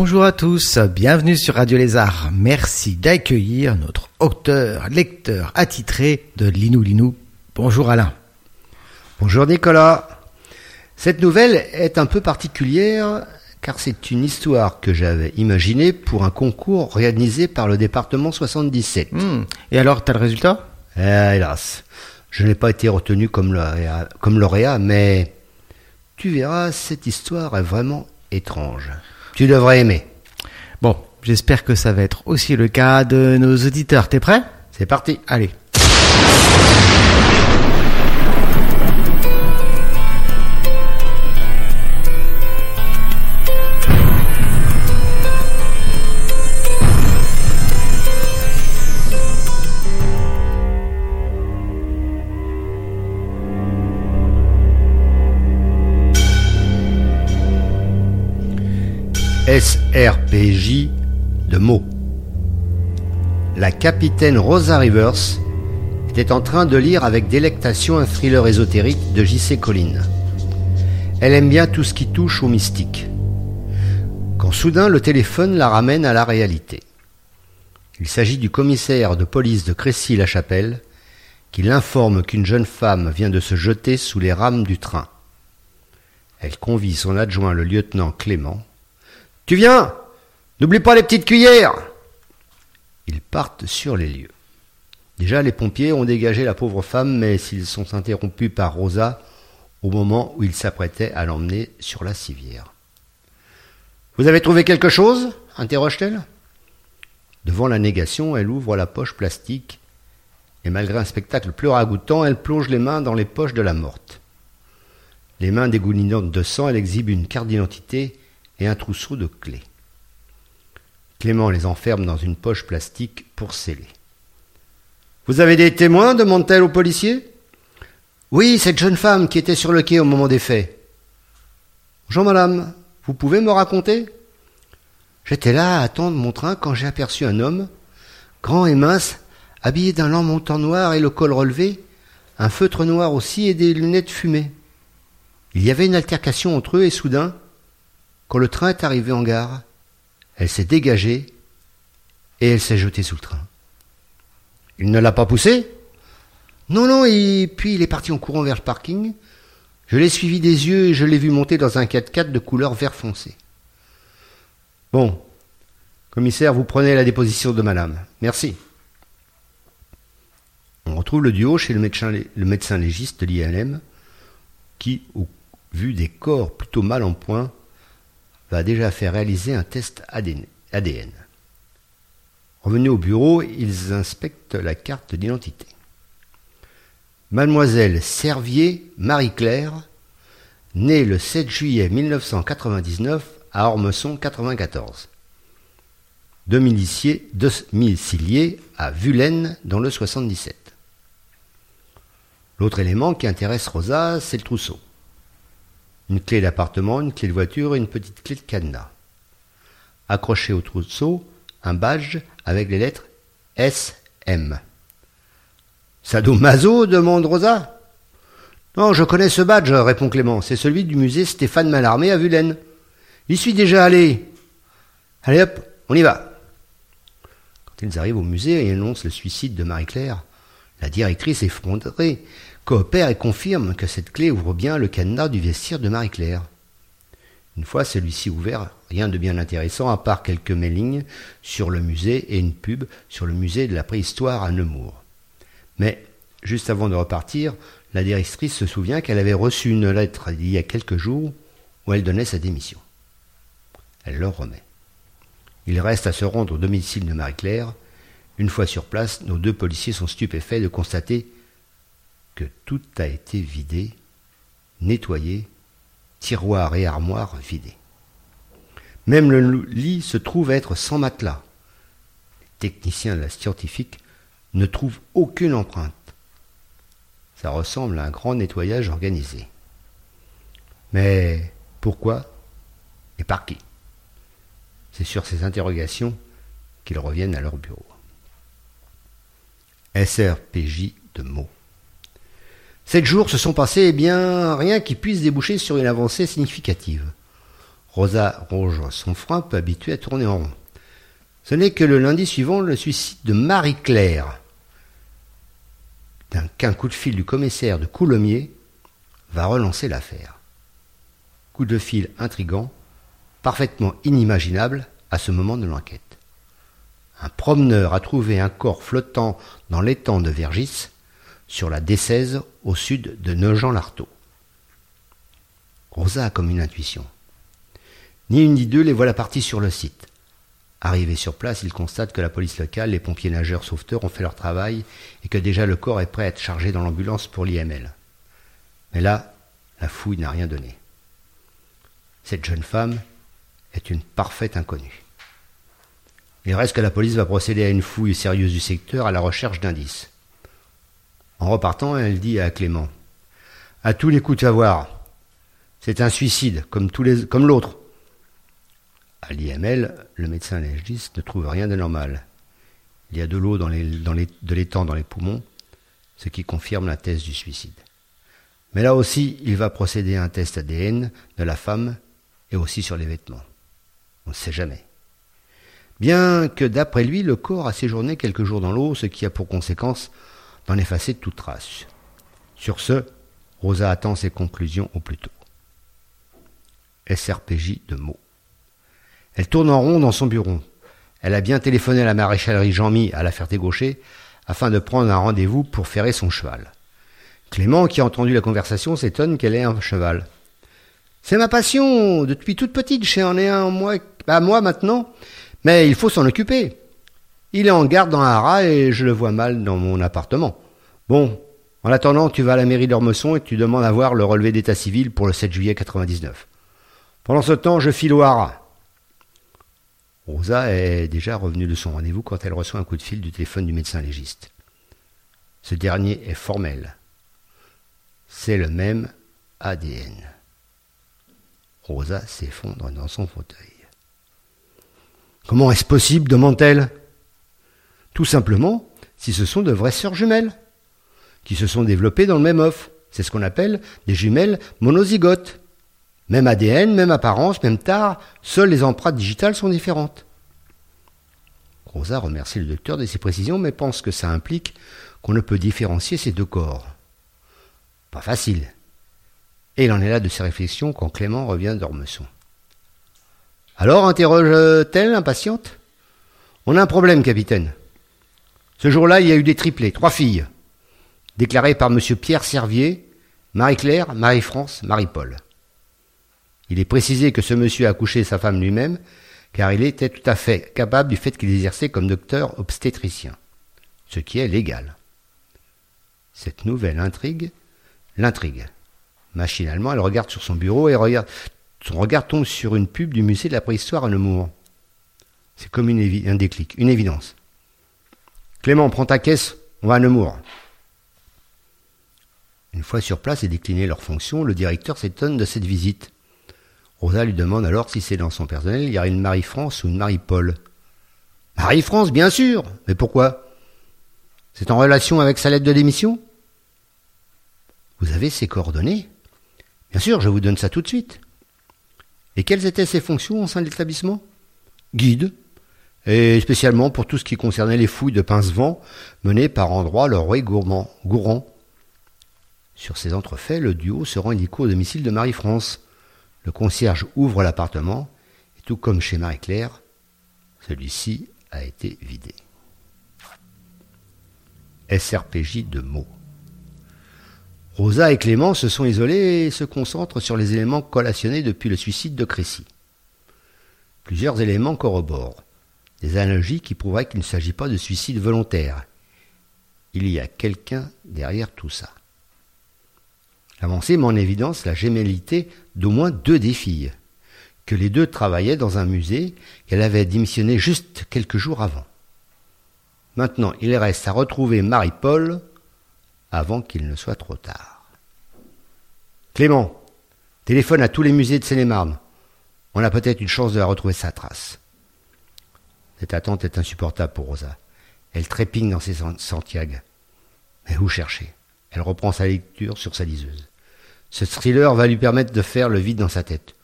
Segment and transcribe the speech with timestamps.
[0.00, 2.30] Bonjour à tous, bienvenue sur Radio Lézard.
[2.32, 7.16] Merci d'accueillir notre auteur, lecteur attitré de Linou Linou.
[7.56, 8.12] Bonjour Alain.
[9.20, 10.08] Bonjour Nicolas.
[10.94, 13.26] Cette nouvelle est un peu particulière
[13.60, 19.10] car c'est une histoire que j'avais imaginée pour un concours réalisé par le département 77.
[19.10, 19.46] Hmm.
[19.72, 20.64] Et alors, t'as le résultat?
[20.96, 21.82] Eh, hélas,
[22.30, 25.34] je n'ai pas été retenu comme lauréat, comme lauréat, mais
[26.16, 28.92] tu verras, cette histoire est vraiment étrange.
[29.38, 30.04] Tu devrais aimer.
[30.82, 34.08] Bon, j'espère que ça va être aussi le cas de nos auditeurs.
[34.08, 34.42] T'es prêt?
[34.72, 35.20] C'est parti.
[35.28, 35.50] Allez.
[59.48, 60.90] SRPJ
[61.48, 61.82] de mots.
[63.56, 65.40] La capitaine Rosa Rivers
[66.10, 69.56] était en train de lire avec délectation un thriller ésotérique de J.C.
[69.56, 70.02] Collins.
[71.22, 73.06] Elle aime bien tout ce qui touche au mystique.
[74.36, 76.80] Quand soudain le téléphone la ramène à la réalité.
[78.00, 80.82] Il s'agit du commissaire de police de Crécy-la-Chapelle
[81.52, 85.08] qui l'informe qu'une jeune femme vient de se jeter sous les rames du train.
[86.38, 88.62] Elle convie son adjoint le lieutenant Clément
[89.48, 89.94] tu viens?
[90.60, 91.74] N'oublie pas les petites cuillères
[93.06, 94.30] Ils partent sur les lieux.
[95.18, 99.22] Déjà, les pompiers ont dégagé la pauvre femme, mais s'ils sont interrompus par Rosa
[99.82, 102.74] au moment où ils s'apprêtaient à l'emmener sur la civière.
[104.18, 105.30] Vous avez trouvé quelque chose?
[105.56, 106.20] interroge-t-elle.
[107.46, 109.80] Devant la négation, elle ouvre la poche plastique
[110.64, 113.72] et malgré un spectacle plus ragoûtant, elle plonge les mains dans les poches de la
[113.72, 114.20] morte.
[115.40, 118.18] Les mains dégoulinantes de sang, elle exhibe une carte d'identité
[118.58, 119.62] et un trousseau de clés.
[121.18, 123.88] Clément les enferme dans une poche plastique pour sceller.
[125.26, 126.14] Vous avez des témoins?
[126.14, 127.28] demande-t-elle au policier.
[128.30, 130.78] Oui, cette jeune femme qui était sur le quai au moment des faits.
[132.08, 132.72] Jean, madame,
[133.04, 134.06] vous pouvez me raconter?
[135.24, 137.68] J'étais là à attendre mon train quand j'ai aperçu un homme,
[138.42, 139.18] grand et mince,
[139.62, 141.84] habillé d'un lent montant noir et le col relevé,
[142.38, 144.52] un feutre noir aussi et des lunettes fumées.
[145.54, 147.34] Il y avait une altercation entre eux et soudain,
[148.28, 149.62] quand le train est arrivé en gare,
[150.36, 151.26] elle s'est dégagée
[152.40, 153.40] et elle s'est jetée sous le train.
[154.78, 155.68] Il ne l'a pas poussée
[156.68, 159.14] Non, non, et puis il est parti en courant vers le parking.
[159.88, 162.74] Je l'ai suivi des yeux et je l'ai vu monter dans un 4x4 de couleur
[162.74, 163.34] vert foncé.
[164.92, 165.20] Bon,
[166.10, 167.98] commissaire, vous prenez la déposition de madame.
[168.20, 168.54] Merci.
[170.86, 173.80] On retrouve le duo chez le médecin, légiste de l'ILM
[174.78, 175.26] qui, au
[175.72, 177.52] vu des corps plutôt mal en point,
[178.50, 181.10] va déjà faire réaliser un test ADN.
[182.62, 185.66] Revenus au bureau, ils inspectent la carte d'identité.
[187.30, 189.88] Mademoiselle Servier Marie-Claire,
[190.74, 195.08] née le 7 juillet 1999 à Ormesson 94.
[196.46, 200.56] Domicilié, domicilié à Vulaine dans le 77.
[202.58, 204.80] L'autre élément qui intéresse Rosa, c'est le trousseau
[206.10, 208.90] une clé d'appartement, une clé de voiture et une petite clé de cadenas.
[210.08, 211.24] Accroché au trousseau,
[211.62, 213.04] un badge avec les lettres
[213.56, 214.58] SM.
[216.02, 217.78] Sadomaso demande Rosa.
[218.76, 220.40] Non, je connais ce badge, répond Clément.
[220.40, 222.56] C'est celui du musée Stéphane Mallarmé à Vulaine.
[223.28, 224.24] J'y suis déjà allé.
[225.24, 226.32] Allez hop, on y va.
[227.66, 230.24] Quand ils arrivent au musée et annoncent le suicide de Marie-Claire,
[230.80, 232.24] la directrice effondrée
[232.68, 236.42] coopère et confirme que cette clé ouvre bien le cadenas du vestiaire de Marie-Claire.
[237.56, 241.04] Une fois celui-ci ouvert, rien de bien intéressant à part quelques mailings
[241.40, 245.02] sur le musée et une pub sur le musée de la préhistoire à Nemours.
[245.78, 246.04] Mais,
[246.42, 247.54] juste avant de repartir,
[247.94, 251.32] la directrice se souvient qu'elle avait reçu une lettre il y a quelques jours
[251.86, 252.80] où elle donnait sa démission.
[254.04, 254.62] Elle leur remet.
[255.66, 257.72] Il reste à se rendre au domicile de Marie-Claire.
[258.36, 261.26] Une fois sur place, nos deux policiers sont stupéfaits de constater
[262.64, 263.94] tout a été vidé,
[264.80, 265.48] nettoyé,
[266.20, 267.76] tiroirs et armoires vidés.
[269.06, 271.42] Même le lit se trouve être sans matelas.
[272.40, 273.98] Les techniciens de la scientifique
[274.54, 275.94] ne trouvent aucune empreinte.
[277.36, 279.46] Ça ressemble à un grand nettoyage organisé.
[280.92, 282.26] Mais pourquoi
[283.18, 283.56] et par qui?
[284.92, 286.16] C'est sur ces interrogations
[286.84, 287.86] qu'ils reviennent à leur bureau.
[289.94, 291.48] SRPJ de mots.
[292.88, 297.04] Sept jours se sont passés, et bien rien qui puisse déboucher sur une avancée significative.
[297.90, 300.50] Rosa ronge son frein, peu habituée à tourner en rond.
[301.44, 304.40] Ce n'est que le lundi suivant le suicide de Marie-Claire,
[306.56, 308.50] qu'un coup de fil du commissaire de Coulommiers
[309.34, 310.38] va relancer l'affaire.
[311.52, 312.72] Coup de fil intrigant,
[313.42, 316.16] parfaitement inimaginable à ce moment de l'enquête.
[317.20, 319.36] Un promeneur a trouvé un corps flottant
[319.68, 320.88] dans l'étang de Vergis,
[321.48, 324.08] sur la D16 au sud de Nogent-Lartaud.
[325.90, 327.04] Rosa a comme une intuition.
[328.30, 330.06] Ni une ni deux, les voilà partis sur le site.
[330.80, 334.22] Arrivés sur place, ils constatent que la police locale, les pompiers nageurs sauveteurs ont fait
[334.22, 334.84] leur travail
[335.24, 337.92] et que déjà le corps est prêt à être chargé dans l'ambulance pour l'IML.
[338.92, 339.34] Mais là,
[339.80, 340.76] la fouille n'a rien donné.
[342.22, 343.00] Cette jeune femme
[343.74, 345.02] est une parfaite inconnue.
[346.44, 349.20] Il reste que la police va procéder à une fouille sérieuse du secteur à la
[349.20, 350.10] recherche d'indices.
[351.38, 352.88] En repartant, elle dit à Clément
[353.84, 355.00] À tous les coups, tu vas voir.
[355.80, 357.76] C'est un suicide, comme, tous les, comme l'autre.
[359.22, 362.24] À l'IML, le médecin légiste ne trouve rien de normal.
[363.12, 365.42] Il y a de l'eau de l'étang dans les poumons,
[366.16, 367.72] ce qui confirme la thèse du suicide.
[368.74, 371.96] Mais là aussi, il va procéder à un test ADN de la femme
[372.50, 373.42] et aussi sur les vêtements.
[374.26, 374.84] On ne sait jamais.
[376.00, 379.30] Bien que d'après lui, le corps a séjourné quelques jours dans l'eau, ce qui a
[379.30, 380.10] pour conséquence
[380.68, 381.86] d'en effacer toute trace.
[382.54, 383.04] Sur ce,
[383.60, 385.30] Rosa attend ses conclusions au plus tôt.
[387.08, 388.18] SRPJ de mots.
[389.34, 390.60] Elle tourne en rond dans son bureau.
[391.22, 394.00] Elle a bien téléphoné à la maréchalerie Jean-Mi à la Ferté-Gaucher
[394.46, 396.72] afin de prendre un rendez-vous pour ferrer son cheval.
[397.50, 400.26] Clément, qui a entendu la conversation, s'étonne qu'elle ait un cheval.
[401.22, 405.12] C'est ma passion, depuis toute petite, j'en ai un moi, à moi maintenant,
[405.64, 406.76] mais il faut s'en occuper.
[407.52, 410.58] Il est en garde dans un haras et je le vois mal dans mon appartement.
[411.08, 411.40] Bon,
[411.82, 414.52] en attendant, tu vas à la mairie d'Ormesson et tu demandes à voir le relevé
[414.52, 416.46] d'état civil pour le 7 juillet 99.
[417.24, 418.60] Pendant ce temps, je file au haras.
[420.26, 423.32] Rosa est déjà revenue de son rendez-vous quand elle reçoit un coup de fil du
[423.32, 424.50] téléphone du médecin légiste.
[425.62, 426.96] Ce dernier est formel.
[428.28, 429.08] C'est le même
[429.60, 430.12] ADN.
[431.84, 433.72] Rosa s'effondre dans son fauteuil.
[435.46, 436.90] Comment est-ce possible demande-t-elle.
[438.18, 438.84] Tout simplement,
[439.16, 440.50] si ce sont de vraies sœurs jumelles,
[441.44, 442.90] qui se sont développées dans le même œuf.
[443.12, 445.60] C'est ce qu'on appelle des jumelles monozygotes.
[446.28, 450.26] Même ADN, même apparence, même tard, seules les empreintes digitales sont différentes.
[451.86, 454.74] Rosa remercie le docteur de ses précisions, mais pense que ça implique
[455.22, 456.88] qu'on ne peut différencier ces deux corps.
[458.10, 458.66] Pas facile.
[459.76, 462.26] Et il en est là de ses réflexions quand Clément revient d'Ormesson.
[463.76, 465.78] Alors, interroge-t-elle, impatiente
[466.66, 467.72] On a un problème, capitaine.
[468.78, 470.46] Ce jour-là, il y a eu des triplés, trois filles,
[471.36, 471.98] déclarées par M.
[472.16, 473.04] Pierre Servier,
[473.54, 475.36] Marie-Claire, Marie-France, Marie-Paul.
[476.70, 478.98] Il est précisé que ce monsieur a couché sa femme lui-même,
[479.52, 483.36] car il était tout à fait capable du fait qu'il exerçait comme docteur obstétricien,
[484.06, 484.96] ce qui est légal.
[486.32, 487.50] Cette nouvelle intrigue
[488.18, 488.66] l'intrigue.
[489.34, 491.26] Machinalement, elle regarde sur son bureau et regarde,
[491.80, 494.50] son regard tombe sur une pub du musée de la préhistoire à Nemours.
[495.56, 497.36] C'est comme un déclic, une évidence.
[498.62, 500.38] Clément, prends ta caisse, on va à Nemours.
[502.72, 506.10] Une fois sur place et décliné leurs fonctions, le directeur s'étonne de cette visite.
[507.00, 509.88] Rosa lui demande alors si c'est dans son personnel, il y a une Marie-France ou
[509.88, 510.54] une Marie-Paul.
[511.56, 513.44] Marie-France, bien sûr Mais pourquoi?
[514.54, 516.20] C'est en relation avec sa lettre de démission?
[518.00, 519.08] Vous avez ses coordonnées?
[519.90, 521.20] Bien sûr, je vous donne ça tout de suite.
[522.36, 524.22] Et quelles étaient ses fonctions au sein de l'établissement?
[524.94, 525.32] Guide,
[526.08, 528.80] et spécialement pour tout ce qui concernait les fouilles de pince-vent
[529.24, 531.46] menées par endroits le roi Gourmand, Gourand.
[532.74, 535.80] Sur ces entrefaits, le duo se rend au domicile de Marie-France.
[536.44, 538.08] Le concierge ouvre l'appartement,
[538.58, 539.82] et tout comme chez Marie-Claire,
[540.66, 542.34] celui-ci a été vidé.
[544.90, 546.06] SRPJ de mots.
[547.74, 551.76] Rosa et Clément se sont isolés et se concentrent sur les éléments collationnés depuis le
[551.76, 552.64] suicide de Crécy.
[554.04, 555.44] Plusieurs éléments corroborent.
[556.00, 558.84] Des analogies qui prouveraient qu'il ne s'agit pas de suicide volontaire.
[559.94, 561.90] Il y a quelqu'un derrière tout ça.
[563.60, 566.92] L'avancée met en évidence la gémellité d'au moins deux des filles,
[567.66, 569.34] que les deux travaillaient dans un musée
[569.66, 571.84] qu'elle avait démissionné juste quelques jours avant.
[573.16, 575.40] Maintenant, il reste à retrouver Marie-Paul
[576.30, 577.90] avant qu'il ne soit trop tard.
[579.34, 579.82] Clément,
[580.44, 581.98] téléphone à tous les musées de Seine-et-Marne.
[582.74, 584.60] On a peut-être une chance de la retrouver sa trace.
[585.98, 587.56] Cette attente est insupportable pour Rosa.
[588.12, 589.76] Elle trépigne dans ses Santiago.
[590.68, 591.32] Mais où chercher?
[591.70, 593.48] Elle reprend sa lecture sur sa liseuse.
[594.10, 596.54] Ce thriller va lui permettre de faire le vide dans sa tête.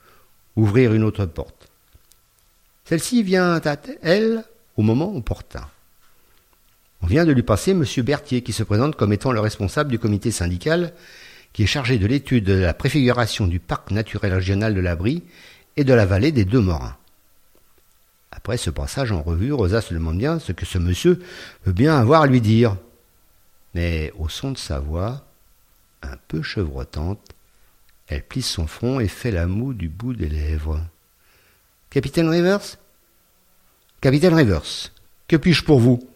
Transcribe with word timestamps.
ouvrir 0.57 0.95
une 0.95 1.03
autre 1.03 1.27
porte. 1.27 1.69
Celle-ci 2.85 3.23
vient 3.23 3.61
à 3.65 3.77
elle 4.03 4.45
au 4.77 4.83
moment 4.83 5.15
opportun. 5.15 5.67
On 7.03 7.07
vient 7.07 7.25
de 7.25 7.33
lui 7.33 7.43
passer 7.43 7.73
M. 7.73 7.85
Berthier, 7.99 8.43
qui 8.43 8.53
se 8.53 8.63
présente 8.63 8.95
comme 8.95 9.13
étant 9.13 9.33
le 9.33 9.41
responsable 9.41 9.91
du 9.91 9.99
comité 9.99 10.31
syndical 10.31 10.93
qui 11.55 11.63
est 11.63 11.67
chargé 11.67 11.99
de 11.99 12.07
l'étude 12.07 12.45
de 12.45 12.53
la 12.53 12.75
préfiguration 12.75 13.47
du 13.47 13.61
parc 13.61 13.93
naturel 13.93 14.35
régional 14.35 14.75
de 14.75 14.81
l'Abri 14.81 15.23
et 15.77 15.85
de 15.85 15.95
la 15.95 16.05
vallée 16.05 16.33
des 16.33 16.45
Deux 16.45 16.61
Morins. 16.61 16.97
Après 18.35 18.57
ce 18.57 18.71
passage 18.71 19.13
en 19.13 19.23
revue, 19.23 19.53
Rosa 19.53 19.81
se 19.81 19.95
demande 19.95 20.19
bien 20.19 20.39
ce 20.39 20.53
que 20.53 20.67
ce 20.67 20.79
monsieur 20.79 21.23
veut 21.65 21.73
bien 21.73 21.99
avoir 21.99 22.23
à 22.23 22.27
lui 22.27 22.41
dire. 22.41 22.77
Mais 23.75 24.13
au 24.19 24.29
son 24.29 24.53
de 24.53 24.59
sa 24.59 24.81
voix, 24.81 25.25
un 26.03 26.17
peu 26.29 26.43
chevrotante, 26.43 27.31
elle 28.09 28.23
plisse 28.23 28.49
son 28.49 28.67
front 28.67 29.01
et 29.01 29.09
fait 29.09 29.31
la 29.31 29.47
moue 29.47 29.73
du 29.73 29.89
bout 29.89 30.15
des 30.15 30.29
lèvres. 30.29 30.81
Capitaine 31.91 32.29
Rivers? 32.29 32.77
Capitaine 34.01 34.35
Rivers, 34.35 34.91
que 35.29 35.37
puis-je 35.37 35.65
pour 35.65 35.81
vous? 35.81 36.07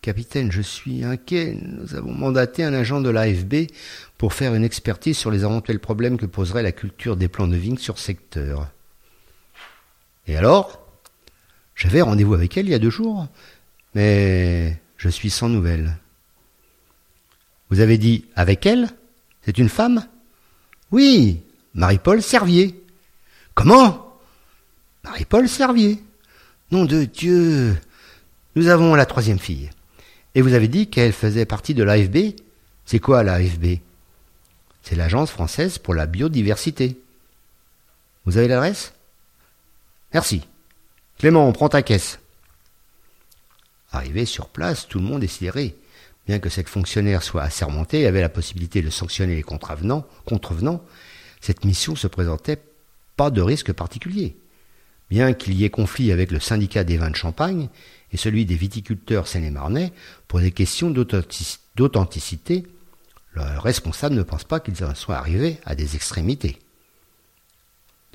Capitaine, 0.00 0.52
je 0.52 0.62
suis 0.62 1.02
inquiet. 1.02 1.58
Nous 1.62 1.94
avons 1.94 2.12
mandaté 2.12 2.62
un 2.62 2.74
agent 2.74 3.00
de 3.00 3.10
l'AFB 3.10 3.70
pour 4.18 4.34
faire 4.34 4.54
une 4.54 4.64
expertise 4.64 5.16
sur 5.16 5.30
les 5.30 5.40
éventuels 5.40 5.80
problèmes 5.80 6.18
que 6.18 6.26
poserait 6.26 6.62
la 6.62 6.72
culture 6.72 7.16
des 7.16 7.28
plants 7.28 7.48
de 7.48 7.56
vigne 7.56 7.78
sur 7.78 7.98
secteur. 7.98 8.70
Et 10.26 10.36
alors 10.36 10.80
J'avais 11.74 12.02
rendez-vous 12.02 12.34
avec 12.34 12.56
elle 12.56 12.66
il 12.66 12.70
y 12.70 12.74
a 12.74 12.78
deux 12.78 12.90
jours, 12.90 13.26
mais 13.94 14.80
je 14.96 15.08
suis 15.08 15.30
sans 15.30 15.48
nouvelles. 15.48 15.96
Vous 17.70 17.80
avez 17.80 17.98
dit 17.98 18.24
avec 18.36 18.66
elle 18.66 18.88
C'est 19.42 19.58
une 19.58 19.68
femme? 19.68 20.06
Oui, 20.90 21.42
Marie-Paul 21.74 22.22
Servier. 22.22 22.80
Comment? 23.54 24.18
Marie-Paul 25.02 25.48
Servier. 25.48 26.02
Nom 26.70 26.84
de 26.84 27.04
Dieu 27.04 27.76
Nous 28.54 28.68
avons 28.68 28.94
la 28.94 29.06
troisième 29.06 29.38
fille. 29.38 29.70
Et 30.34 30.42
vous 30.42 30.54
avez 30.54 30.68
dit 30.68 30.88
qu'elle 30.88 31.12
faisait 31.12 31.46
partie 31.46 31.74
de 31.74 31.82
l'AFB 31.82 32.34
C'est 32.86 32.98
quoi 32.98 33.22
l'AFB 33.22 33.78
C'est 34.82 34.96
l'Agence 34.96 35.30
française 35.30 35.78
pour 35.78 35.94
la 35.94 36.06
biodiversité. 36.06 36.98
Vous 38.24 38.38
avez 38.38 38.48
l'adresse? 38.48 38.94
Merci. 40.14 40.42
Clément, 41.18 41.46
on 41.46 41.52
prend 41.52 41.68
ta 41.68 41.82
caisse. 41.82 42.20
Arrivé 43.90 44.24
sur 44.24 44.48
place, 44.48 44.86
tout 44.88 44.98
le 44.98 45.04
monde 45.04 45.24
est 45.24 45.28
sidéré. 45.28 45.76
Bien 46.26 46.38
que 46.38 46.48
cette 46.48 46.68
fonctionnaire 46.68 47.22
soit 47.22 47.42
assermentée 47.42 48.00
et 48.00 48.06
avait 48.06 48.20
la 48.20 48.28
possibilité 48.28 48.80
de 48.80 48.90
sanctionner 48.90 49.34
les 49.34 49.42
contrevenants, 49.42 50.06
contrevenants 50.24 50.82
cette 51.40 51.66
mission 51.66 51.94
se 51.94 52.06
présentait 52.06 52.62
pas 53.16 53.30
de 53.30 53.42
risque 53.42 53.72
particulier. 53.72 54.36
Bien 55.10 55.34
qu'il 55.34 55.52
y 55.52 55.64
ait 55.64 55.70
conflit 55.70 56.10
avec 56.10 56.30
le 56.30 56.40
syndicat 56.40 56.84
des 56.84 56.96
vins 56.96 57.10
de 57.10 57.16
Champagne, 57.16 57.68
et 58.12 58.16
celui 58.16 58.46
des 58.46 58.54
viticulteurs 58.54 59.28
seine-et-marnais 59.28 59.92
pour 60.26 60.40
des 60.40 60.52
questions 60.52 60.90
d'authenticité, 60.90 62.64
le 63.32 63.58
responsable 63.58 64.14
ne 64.14 64.22
pense 64.22 64.44
pas 64.44 64.60
qu'ils 64.60 64.82
en 64.84 64.94
soient 64.94 65.18
arrivés 65.18 65.58
à 65.66 65.74
des 65.74 65.96
extrémités. 65.96 66.58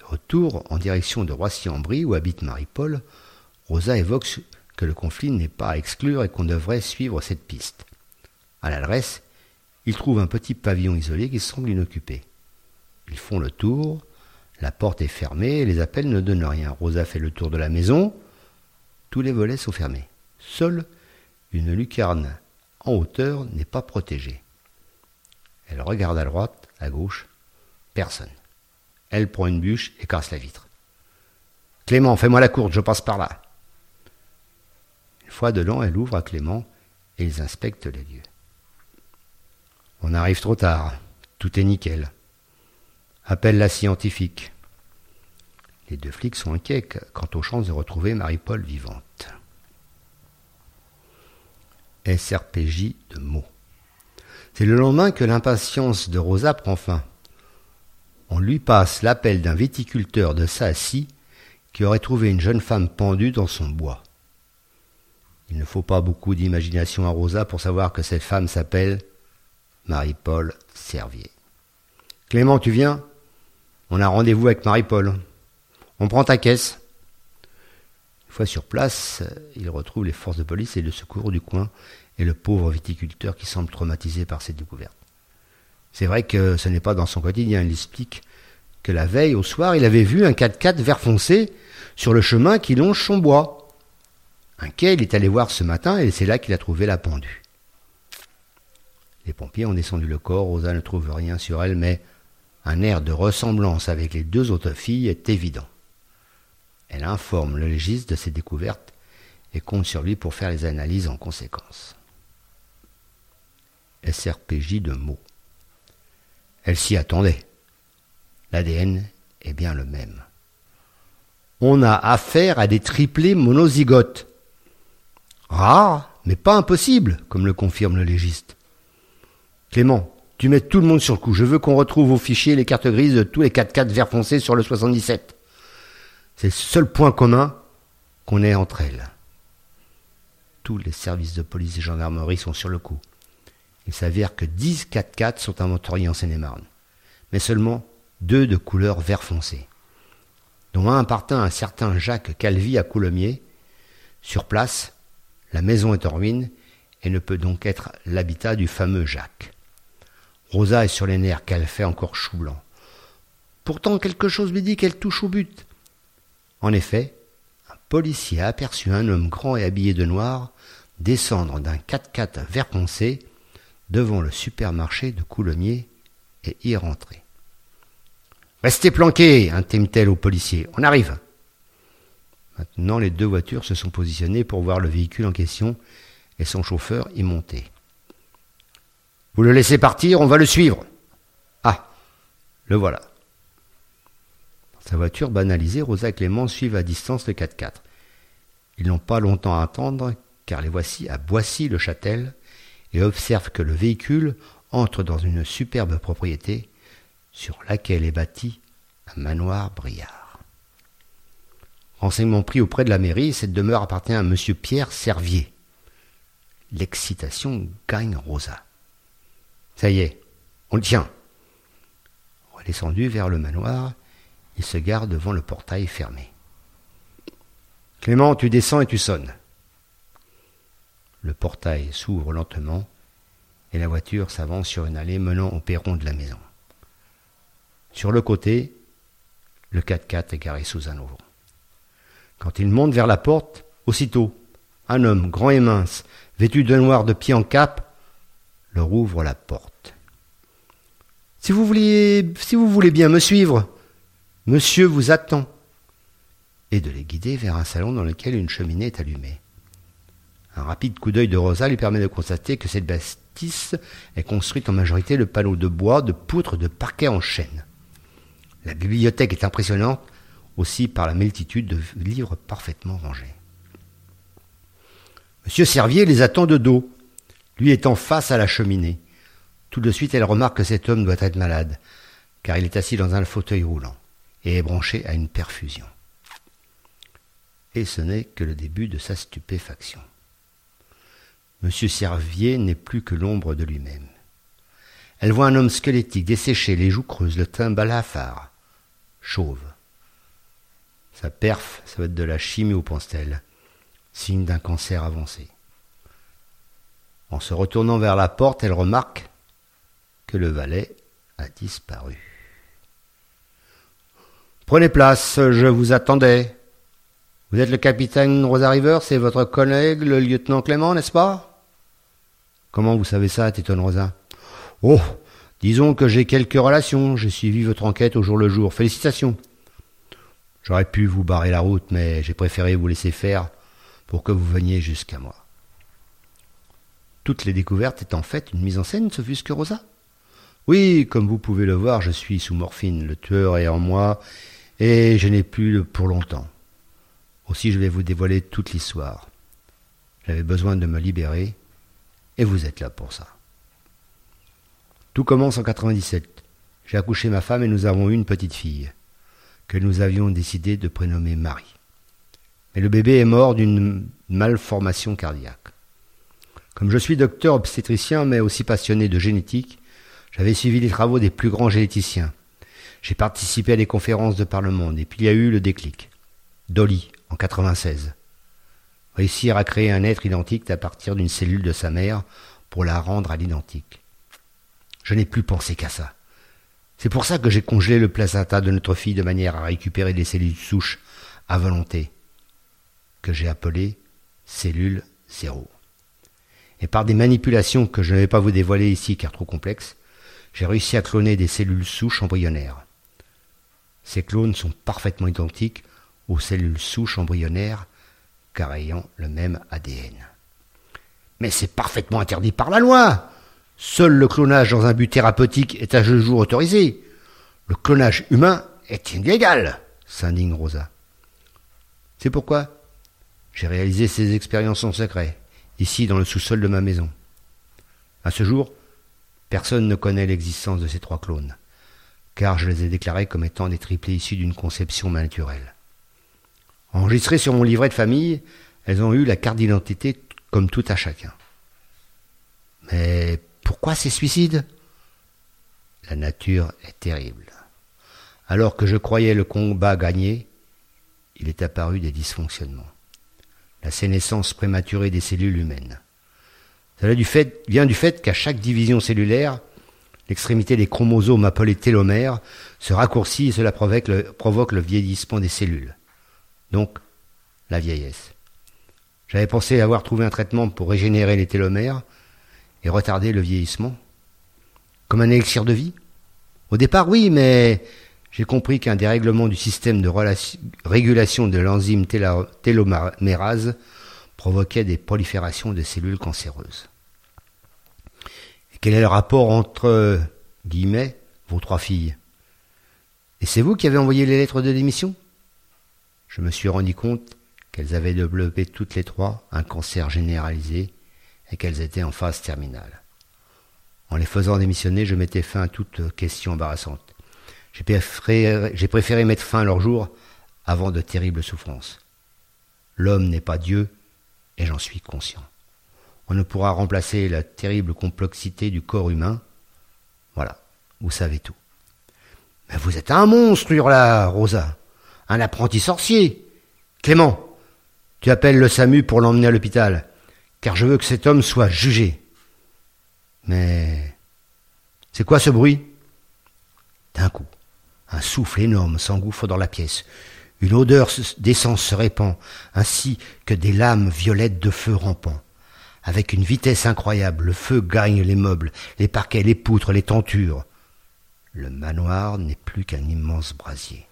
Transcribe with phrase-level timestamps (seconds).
[0.10, 3.02] Retour en direction de Roissy-en-Brie où habite Marie-Paul,
[3.68, 4.40] Rosa évoque
[4.76, 7.86] que le conflit n'est pas à exclure et qu'on devrait suivre cette piste.
[8.64, 9.22] À l'adresse,
[9.86, 12.24] ils trouvent un petit pavillon isolé qui semble inoccupé.
[13.10, 14.02] Ils font le tour,
[14.62, 16.72] la porte est fermée les appels ne donnent rien.
[16.72, 18.12] Rosa fait le tour de la maison,
[19.12, 20.10] tous les volets sont fermés.
[20.40, 20.86] Seule
[21.52, 22.36] une lucarne
[22.80, 24.42] en hauteur n'est pas protégée.
[25.68, 27.28] Elle regarde à droite, à gauche,
[27.94, 28.39] personne.
[29.10, 30.68] Elle prend une bûche et casse la vitre.
[31.86, 33.42] Clément, fais-moi la courte, je passe par là.
[35.26, 36.66] Une fois dedans, elle ouvre à Clément
[37.18, 38.24] et ils inspectent les lieux.
[40.02, 40.94] On arrive trop tard,
[41.40, 42.12] tout est nickel.
[43.26, 44.52] Appelle la scientifique.
[45.90, 49.28] Les deux flics sont inquiets quant aux chances de retrouver Marie-Paul vivante.
[52.06, 53.46] SRPJ de mots.
[54.54, 57.04] C'est le lendemain que l'impatience de Rosa prend fin.
[58.30, 61.08] On lui passe l'appel d'un viticulteur de Sassy
[61.74, 64.04] qui aurait trouvé une jeune femme pendue dans son bois.
[65.50, 69.00] Il ne faut pas beaucoup d'imagination à Rosa pour savoir que cette femme s'appelle
[69.86, 71.32] Marie-Paul Servier.
[72.30, 73.04] Clément, tu viens?
[73.90, 75.16] On a rendez-vous avec Marie-Paul.
[76.00, 76.80] On prend ta caisse.
[78.28, 79.24] Une fois sur place,
[79.56, 81.72] il retrouve les forces de police et de secours du coin
[82.20, 84.99] et le pauvre viticulteur qui semble traumatisé par cette découverte.
[85.92, 87.62] C'est vrai que ce n'est pas dans son quotidien.
[87.62, 88.22] Il explique
[88.84, 91.52] que la veille, au soir, il avait vu un 4x4 vert foncé
[91.96, 93.68] sur le chemin qui longe son bois.
[94.60, 96.98] Un quai, il est allé voir ce matin et c'est là qu'il a trouvé la
[96.98, 97.42] pendue.
[99.26, 100.46] Les pompiers ont descendu le corps.
[100.46, 102.02] Rosa ne trouve rien sur elle, mais
[102.66, 105.68] un air de ressemblance avec les deux autres filles est évident.
[106.90, 108.94] Elle informe le légiste de ses découvertes
[109.54, 111.96] et compte sur lui pour faire les analyses en conséquence.
[114.04, 115.20] SRPJ de mots.
[116.64, 117.46] Elle s'y attendait.
[118.52, 119.06] L'ADN
[119.42, 120.24] est bien le même.
[121.62, 124.28] On a affaire à des triplés monozygotes.
[125.50, 128.56] Rares, mais pas impossible, comme le confirme le légiste.
[129.72, 131.34] Clément, tu mets tout le monde sur le coup.
[131.34, 134.40] Je veux qu'on retrouve au fichier les cartes grises de tous les 4x4 vert foncé
[134.40, 135.36] sur le 77.
[136.36, 137.56] C'est le seul point commun
[138.26, 139.10] qu'on ait entre elles.
[140.64, 143.00] Tous les services de police et gendarmerie sont sur le coup.
[143.90, 146.62] Il s'avère que 10 4x4 sont inventoriés en Seine-et-Marne,
[147.34, 147.84] mais seulement
[148.22, 149.68] deux de couleur vert foncé,
[150.74, 153.42] dont un appartint à un certain Jacques Calvi à Coulommiers.
[154.22, 154.94] Sur place,
[155.54, 156.52] la maison est en ruine
[157.02, 159.54] et ne peut donc être l'habitat du fameux Jacques.
[160.52, 162.62] Rosa est sur les nerfs qu'elle fait encore chou blanc.
[163.64, 165.66] Pourtant quelque chose lui dit qu'elle touche au but.
[166.62, 167.16] En effet,
[167.72, 170.52] un policier a aperçu un homme grand et habillé de noir
[171.00, 173.26] descendre d'un 4x4 vert foncé
[173.90, 175.88] devant le supermarché de Coulommiers
[176.44, 177.24] et y rentrer.
[178.64, 180.68] Restez planqués, intime-t-elle au policier.
[180.78, 181.18] On arrive.
[182.58, 185.78] Maintenant, les deux voitures se sont positionnées pour voir le véhicule en question
[186.40, 187.64] et son chauffeur y monter.
[189.36, 190.86] Vous le laissez partir, on va le suivre.
[191.64, 191.90] Ah,
[192.66, 193.00] le voilà.
[194.86, 197.76] Sa voiture banalisée, Rosa et Clément suivent à distance le 4x4.
[198.78, 200.14] Ils n'ont pas longtemps à attendre,
[200.46, 202.34] car les voici à Boissy-le-Châtel
[202.94, 204.36] et observent que le véhicule
[204.72, 206.70] entre dans une superbe propriété
[207.32, 208.60] sur laquelle est bâti
[209.16, 210.40] un manoir briard.
[212.00, 214.36] Renseignement pris auprès de la mairie, cette demeure appartient à M.
[214.62, 215.52] Pierre Servier.
[216.72, 218.64] L'excitation gagne Rosa.
[219.76, 220.22] Ça y est,
[220.72, 221.10] on le tient.
[222.54, 223.94] Redescendu vers le manoir,
[224.58, 226.32] il se gare devant le portail fermé.
[228.02, 229.34] Clément, tu descends et tu sonnes.
[231.22, 232.88] Le portail s'ouvre lentement
[233.74, 236.38] et la voiture s'avance sur une allée menant au perron de la maison.
[237.92, 238.74] Sur le côté,
[239.72, 241.18] le 4x4 est garé sous un auvent.
[242.38, 244.34] Quand il monte vers la porte, aussitôt,
[244.88, 246.04] un homme grand et mince,
[246.40, 247.94] vêtu de noir de pied en cap,
[248.74, 249.94] leur ouvre la porte.
[251.40, 253.70] Si vous vouliez, si vous voulez bien me suivre,
[254.46, 255.46] monsieur vous attend.
[256.72, 259.40] Et de les guider vers un salon dans lequel une cheminée est allumée.
[260.60, 263.76] Un rapide coup d'œil de Rosa lui permet de constater que cette bâtisse
[264.18, 267.64] est construite en majorité de panneaux de bois, de poutres, de parquets en chêne.
[268.66, 270.02] La bibliothèque est impressionnante
[270.58, 273.34] aussi par la multitude de livres parfaitement rangés.
[275.46, 276.90] Monsieur Servier les attend de dos,
[277.58, 279.00] lui étant face à la cheminée.
[279.70, 281.80] Tout de suite, elle remarque que cet homme doit être malade,
[282.44, 283.96] car il est assis dans un fauteuil roulant
[284.44, 285.86] et est branché à une perfusion.
[287.76, 290.02] Et ce n'est que le début de sa stupéfaction.
[291.62, 294.08] Monsieur Servier n'est plus que l'ombre de lui-même.
[295.20, 298.52] Elle voit un homme squelettique, desséché, les joues creuses, le teint balafard,
[299.20, 299.60] chauve.
[301.14, 303.42] Sa perf, ça va être de la chimie au pense-t-elle,
[304.14, 305.50] signe d'un cancer avancé.
[307.30, 309.30] En se retournant vers la porte, elle remarque
[310.26, 310.96] que le valet
[311.38, 312.18] a disparu.
[314.66, 316.56] Prenez place, je vous attendais.
[317.52, 321.49] Vous êtes le capitaine Rosa River, c'est votre collègue, le lieutenant Clément, n'est-ce pas?
[322.72, 324.16] Comment vous savez ça, t'étonne Rosa?
[324.82, 325.02] Oh,
[325.60, 328.74] disons que j'ai quelques relations, j'ai suivi votre enquête au jour le jour.
[328.74, 329.36] Félicitations.
[330.64, 333.50] J'aurais pu vous barrer la route, mais j'ai préféré vous laisser faire
[334.06, 335.36] pour que vous veniez jusqu'à moi.
[337.24, 339.82] Toutes les découvertes étant faites, une mise en scène, ce fusque Rosa?
[340.68, 344.20] Oui, comme vous pouvez le voir, je suis sous morphine, le tueur est en moi,
[344.80, 346.48] et je n'ai plus pour longtemps.
[347.48, 349.28] Aussi je vais vous dévoiler toute l'histoire.
[350.28, 351.56] J'avais besoin de me libérer,
[352.40, 353.28] et vous êtes là pour ça.
[355.14, 356.24] Tout commence en 97.
[356.86, 358.92] J'ai accouché ma femme et nous avons eu une petite fille,
[359.68, 361.76] que nous avions décidé de prénommer Marie.
[362.74, 365.74] Mais le bébé est mort d'une malformation cardiaque.
[366.76, 369.80] Comme je suis docteur obstétricien mais aussi passionné de génétique,
[370.32, 372.32] j'avais suivi les travaux des plus grands généticiens.
[373.02, 375.52] J'ai participé à des conférences de par le monde et puis il y a eu
[375.52, 376.10] le déclic.
[376.70, 378.14] Dolly, en 96.
[379.20, 382.24] Réussir à créer un être identique à partir d'une cellule de sa mère
[382.70, 384.00] pour la rendre à l'identique.
[385.04, 386.14] Je n'ai plus pensé qu'à ça.
[386.98, 390.14] C'est pour ça que j'ai congelé le placenta de notre fille de manière à récupérer
[390.14, 391.00] des cellules souches
[391.50, 392.12] à volonté,
[393.22, 393.98] que j'ai appelées
[394.46, 395.70] cellules zéro.
[396.80, 399.98] Et par des manipulations que je ne vais pas vous dévoiler ici car trop complexes,
[400.54, 402.86] j'ai réussi à cloner des cellules souches embryonnaires.
[404.06, 405.84] Ces clones sont parfaitement identiques
[406.30, 407.86] aux cellules souches embryonnaires
[408.54, 410.16] car ayant le même ADN.
[411.40, 413.32] Mais c'est parfaitement interdit par la loi.
[413.78, 417.02] Seul le clonage dans un but thérapeutique est à ce jour autorisé.
[417.68, 420.90] Le clonage humain est illégal, s'indigne Rosa.
[422.18, 422.76] C'est pourquoi
[423.54, 425.38] j'ai réalisé ces expériences en secret,
[425.80, 427.10] ici dans le sous-sol de ma maison.
[428.24, 428.74] À ce jour,
[429.50, 431.56] personne ne connaît l'existence de ces trois clones,
[432.36, 435.74] car je les ai déclarés comme étant des triplés issus d'une conception naturelle.
[436.94, 438.42] Enregistrées sur mon livret de famille,
[438.86, 440.20] elles ont eu la carte d'identité
[440.52, 441.34] comme tout à chacun.
[442.92, 444.66] Mais pourquoi ces suicides?
[446.10, 447.46] La nature est terrible.
[448.48, 450.48] Alors que je croyais le combat gagné,
[451.36, 452.88] il est apparu des dysfonctionnements
[453.84, 456.00] la sénescence prématurée des cellules humaines.
[457.00, 457.14] Cela
[457.68, 459.60] vient du fait qu'à chaque division cellulaire,
[460.28, 462.40] l'extrémité des chromosomes appelés télomères
[462.80, 465.96] se raccourcit et cela provoque le, provoque le vieillissement des cellules.
[466.72, 467.00] Donc,
[467.70, 468.34] la vieillesse.
[469.28, 472.02] J'avais pensé avoir trouvé un traitement pour régénérer les télomères
[472.84, 473.96] et retarder le vieillissement.
[475.08, 475.94] Comme un élixir de vie
[476.72, 477.84] Au départ, oui, mais
[478.32, 480.12] j'ai compris qu'un dérèglement du système de
[480.86, 483.76] régulation de l'enzyme télomérase
[484.38, 486.90] provoquait des proliférations de cellules cancéreuses.
[488.82, 490.22] Quel est le rapport entre,
[490.66, 491.18] guillemets,
[491.50, 492.16] vos trois filles?
[493.42, 495.14] Et c'est vous qui avez envoyé les lettres de démission?
[496.30, 497.36] Je me suis rendu compte
[497.72, 500.94] qu'elles avaient développé toutes les trois un cancer généralisé
[501.52, 503.02] et qu'elles étaient en phase terminale.
[504.10, 507.16] En les faisant démissionner, je mettais fin à toute question embarrassante.
[507.74, 507.84] J'ai
[508.88, 510.10] préféré, mettre fin à leur jour
[510.66, 512.00] avant de terribles souffrances.
[512.96, 513.90] L'homme n'est pas Dieu,
[514.58, 515.44] et j'en suis conscient.
[516.28, 519.42] On ne pourra remplacer la terrible complexité du corps humain.
[520.36, 520.60] Voilà,
[521.02, 521.56] vous savez tout.
[522.70, 524.79] Mais vous êtes un monstre, hurla Rosa.
[525.30, 526.46] Un apprenti sorcier.
[527.02, 527.40] Clément,
[528.20, 530.10] tu appelles le SAMU pour l'emmener à l'hôpital,
[530.60, 532.22] car je veux que cet homme soit jugé.
[533.46, 534.16] Mais
[535.12, 535.82] c'est quoi ce bruit?
[537.14, 537.46] D'un coup,
[538.12, 540.04] un souffle énorme s'engouffre dans la pièce.
[540.62, 542.36] Une odeur d'essence se répand,
[542.74, 545.42] ainsi que des lames violettes de feu rampant.
[546.04, 550.66] Avec une vitesse incroyable, le feu gagne les meubles, les parquets, les poutres, les tentures.
[551.54, 554.09] Le manoir n'est plus qu'un immense brasier.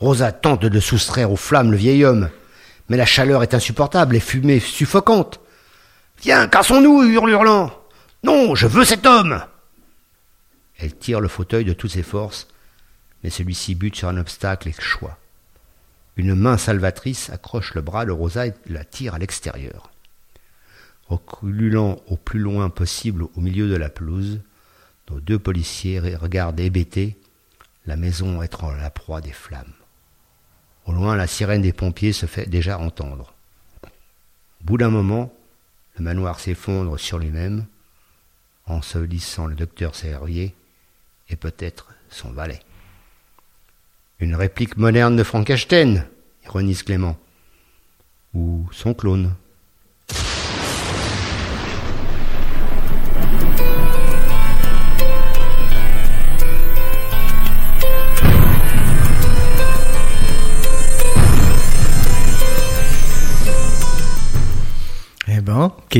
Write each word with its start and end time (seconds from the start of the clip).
Rosa 0.00 0.32
tente 0.32 0.64
de 0.64 0.80
soustraire 0.80 1.30
aux 1.30 1.36
flammes 1.36 1.70
le 1.70 1.76
vieil 1.76 2.04
homme, 2.04 2.30
mais 2.88 2.96
la 2.96 3.06
chaleur 3.06 3.42
est 3.42 3.54
insupportable, 3.54 4.14
les 4.14 4.20
fumées 4.20 4.58
suffocantes. 4.58 5.40
Viens, 6.22 6.48
cassons-nous, 6.48 7.02
hurle 7.04 7.30
hurlant. 7.30 7.70
Non, 8.24 8.54
je 8.54 8.66
veux 8.66 8.84
cet 8.84 9.06
homme. 9.06 9.42
Elle 10.78 10.96
tire 10.96 11.20
le 11.20 11.28
fauteuil 11.28 11.64
de 11.64 11.74
toutes 11.74 11.92
ses 11.92 12.02
forces, 12.02 12.48
mais 13.22 13.30
celui-ci 13.30 13.74
bute 13.74 13.96
sur 13.96 14.08
un 14.08 14.16
obstacle 14.16 14.68
et 14.68 14.74
choix. 14.78 15.18
Une 16.16 16.34
main 16.34 16.56
salvatrice 16.56 17.30
accroche 17.30 17.74
le 17.74 17.82
bras 17.82 18.06
de 18.06 18.12
Rosa 18.12 18.46
et 18.46 18.54
la 18.68 18.84
tire 18.84 19.14
à 19.14 19.18
l'extérieur. 19.18 19.90
Reculant 21.08 21.98
au 22.08 22.16
plus 22.16 22.40
loin 22.40 22.70
possible 22.70 23.24
au 23.24 23.40
milieu 23.40 23.68
de 23.68 23.76
la 23.76 23.90
pelouse, 23.90 24.40
nos 25.10 25.20
deux 25.20 25.38
policiers 25.38 25.98
regardent 26.16 26.60
hébétés 26.60 27.18
la 27.86 27.96
maison 27.96 28.42
être 28.42 28.64
en 28.64 28.72
la 28.72 28.90
proie 28.90 29.20
des 29.20 29.32
flammes. 29.32 29.72
Au 30.90 30.92
loin, 30.92 31.14
la 31.14 31.28
sirène 31.28 31.62
des 31.62 31.72
pompiers 31.72 32.12
se 32.12 32.26
fait 32.26 32.48
déjà 32.48 32.76
entendre. 32.76 33.32
Au 33.84 34.64
bout 34.64 34.76
d'un 34.76 34.90
moment, 34.90 35.32
le 35.96 36.02
manoir 36.02 36.40
s'effondre 36.40 36.98
sur 36.98 37.20
lui-même, 37.20 37.64
ensevelissant 38.66 39.46
le 39.46 39.54
docteur 39.54 39.94
Serrier 39.94 40.52
et 41.28 41.36
peut-être 41.36 41.94
son 42.08 42.32
valet. 42.32 42.58
Une 44.18 44.34
réplique 44.34 44.76
moderne 44.78 45.14
de 45.14 45.22
Frankenstein, 45.22 46.08
ironise 46.44 46.82
Clément. 46.82 47.16
Ou 48.34 48.68
son 48.72 48.92
clone. 48.92 49.32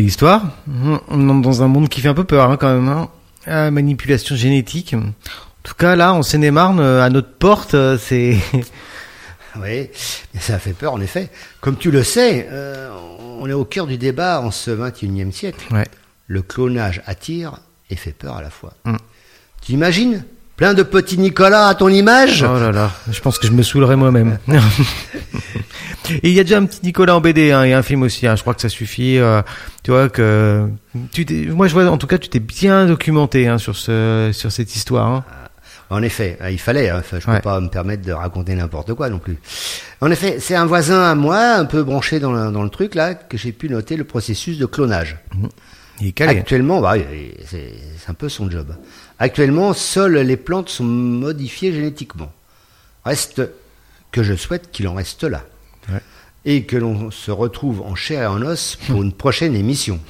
Eh 0.01 0.03
ben, 0.03 0.07
quelle 0.07 0.07
histoire 0.07 0.43
On 1.09 1.29
entre 1.29 1.43
dans 1.43 1.63
un 1.63 1.69
monde 1.69 1.89
qui 1.89 2.01
fait 2.01 2.09
un 2.09 2.15
peu 2.15 2.25
peur 2.25 2.51
hein, 2.51 2.57
quand 2.59 2.73
même. 2.73 2.89
Hein. 2.89 3.09
Ah, 3.47 3.71
manipulation 3.71 4.35
génétique. 4.35 4.95
En 4.95 5.13
tout 5.63 5.75
cas, 5.75 5.95
là, 5.95 6.15
en 6.15 6.23
Seine-et-Marne, 6.23 6.81
à 6.81 7.09
notre 7.11 7.33
porte, 7.33 7.75
euh, 7.75 7.99
c'est... 7.99 8.37
Oui, 9.61 9.91
ça 10.39 10.61
fait 10.61 10.73
peur 10.73 10.93
en 10.93 11.01
effet. 11.01 11.29
Comme 11.61 11.77
tu 11.77 11.91
le 11.91 12.05
sais, 12.05 12.47
euh, 12.53 12.89
on 13.41 13.49
est 13.49 13.53
au 13.53 13.65
cœur 13.65 13.89
du 13.89 13.99
débat 13.99 14.41
en 14.41 14.53
ce 14.53 14.71
21e 14.71 15.33
siècle. 15.33 15.67
Ouais. 15.75 15.89
Le 16.29 16.41
clonage 16.41 17.03
attire 17.05 17.59
et 17.91 17.97
fait 17.97 18.13
peur 18.13 18.37
à 18.37 18.43
la 18.43 18.51
fois. 18.51 18.75
Tu 19.61 19.73
imagines? 19.73 20.25
Plein 20.57 20.73
de 20.73 20.85
petits 20.85 21.19
Nicolas 21.19 21.67
à 21.67 21.75
ton 21.75 21.89
image? 21.89 22.45
Oh 22.49 22.61
là 22.61 22.71
là, 22.71 22.93
je 23.11 23.21
pense 23.21 23.41
que 23.41 23.49
je 23.49 23.53
me 23.53 23.65
saoulerais 23.65 23.97
moi-même. 23.97 24.39
Et 26.09 26.29
il 26.31 26.33
y 26.33 26.41
a 26.41 26.45
déjà 26.45 26.59
un 26.59 26.65
petit 26.67 26.81
Nicolas 26.83 27.15
en 27.17 27.21
BD, 27.21 27.53
hein, 27.53 27.63
et 27.65 27.73
un 27.73 27.83
film 27.83 28.03
aussi. 28.03 28.27
Hein, 28.27 28.35
je 28.37 28.41
crois 28.43 28.55
que 28.55 28.61
ça 28.63 28.69
suffit. 28.69 29.19
euh, 29.19 29.43
tu 29.83 29.91
vois 29.91 30.09
que 30.09 30.69
tu 31.13 31.51
moi 31.53 31.69
je 31.69 31.75
vois 31.75 31.87
en 31.87 31.99
tout 31.99 32.07
cas 32.07 32.19
tu 32.19 32.29
t'es 32.29 32.41
bien 32.41 32.87
documenté 32.87 33.47
hein, 33.49 33.59
sur 33.59 33.77
ce 33.77 34.31
sur 34.33 34.51
cette 34.51 34.75
histoire. 34.75 35.07
Hein. 35.09 35.25
En 35.93 36.03
effet, 36.03 36.39
euh, 36.41 36.51
il 36.53 36.59
fallait, 36.61 36.89
hein, 36.89 36.99
enfin, 37.01 37.19
je 37.19 37.27
ne 37.27 37.33
Ouais. 37.33 37.39
peux 37.41 37.45
pas 37.45 37.59
me 37.61 37.69
permettre 37.69 38.05
de 38.05 38.13
raconter 38.13 38.55
n'importe 38.55 38.95
quoi 38.95 39.09
non 39.11 39.19
plus. 39.19 39.39
En 40.01 40.09
effet, 40.13 40.39
c'est 40.39 40.55
un 40.55 40.65
voisin 40.65 41.03
à 41.03 41.15
moi, 41.17 41.55
un 41.55 41.65
peu 41.65 41.83
branché 41.83 42.21
dans 42.21 42.31
le, 42.33 42.53
dans 42.53 42.63
le 42.63 42.71
truc 42.71 42.95
là, 42.95 43.15
que 43.15 43.37
j'ai 43.37 43.51
pu 43.51 43.69
noter 43.69 43.97
le 43.97 44.05
processus 44.05 44.57
de 44.57 44.67
clonage. 44.67 45.17
Il 46.01 46.07
est 46.07 46.13
calé. 46.13 46.39
Actuellement, 46.39 46.81
bah, 46.81 46.95
c'est 47.45 47.73
un 48.07 48.15
peu 48.15 48.29
son 48.29 48.49
job. 48.49 48.73
Actuellement, 49.19 49.73
seules 49.75 50.19
les 50.19 50.37
plantes 50.37 50.69
sont 50.69 50.85
modifiées 50.85 51.73
génétiquement. 51.73 52.33
Reste 53.05 53.43
que 54.13 54.23
je 54.23 54.35
souhaite 54.35 54.71
qu'il 54.71 54.87
en 54.87 54.95
reste 54.95 55.25
là. 55.25 55.43
Et 56.44 56.64
que 56.64 56.76
l'on 56.76 57.11
se 57.11 57.31
retrouve 57.31 57.83
en 57.83 57.94
chair 57.94 58.22
et 58.22 58.26
en 58.26 58.42
os 58.42 58.76
pour 58.87 59.03
une 59.03 59.12
prochaine 59.12 59.55
émission. 59.55 60.00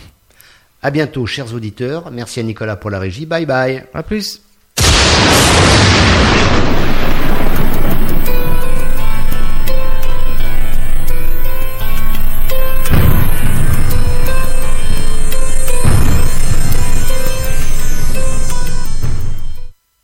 À 0.83 0.91
bientôt, 0.91 1.27
chers 1.27 1.53
auditeurs. 1.53 2.11
Merci 2.11 2.41
à 2.41 2.43
Nicolas 2.43 2.77
pour 2.77 2.91
la 2.91 2.99
régie. 2.99 3.27
Bye 3.27 3.47
bye. 3.47 3.85
Plus. 4.07 4.41